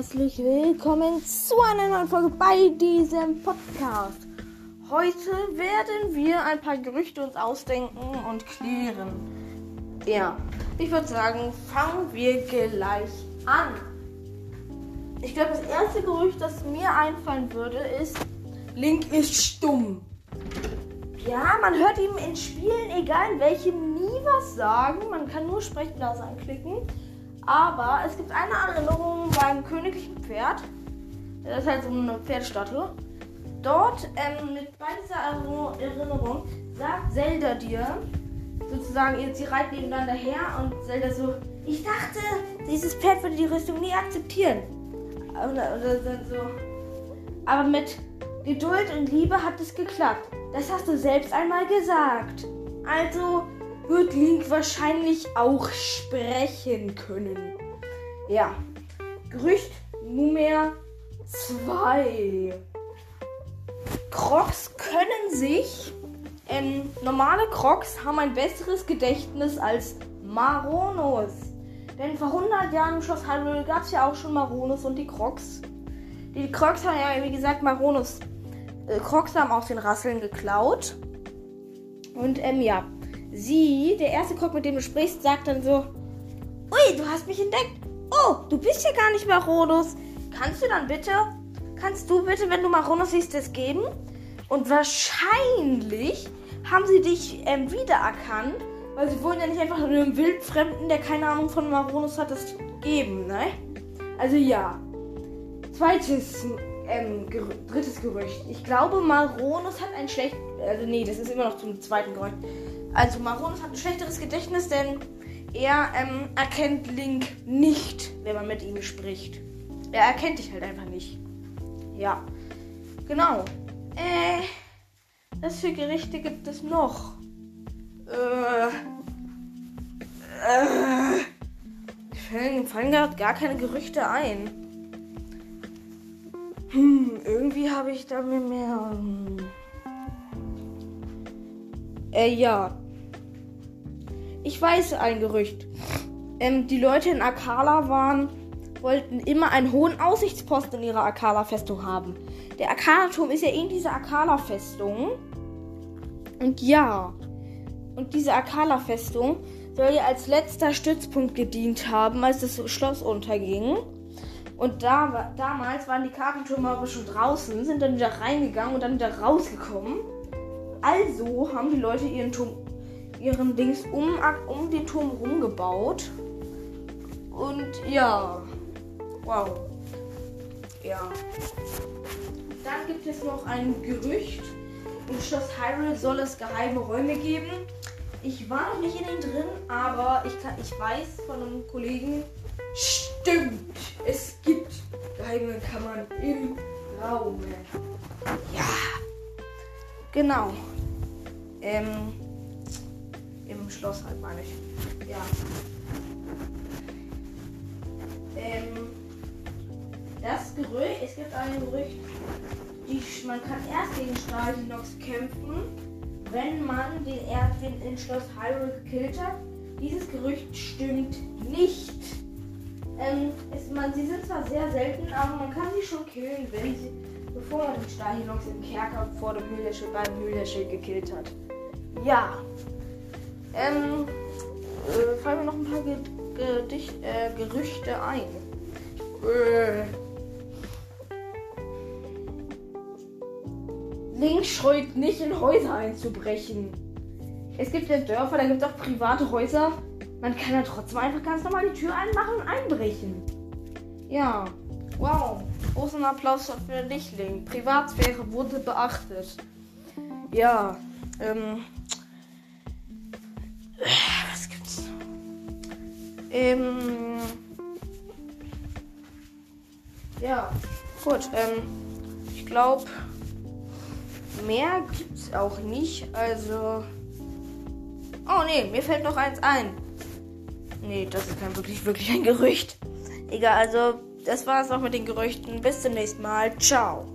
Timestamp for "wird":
53.90-54.14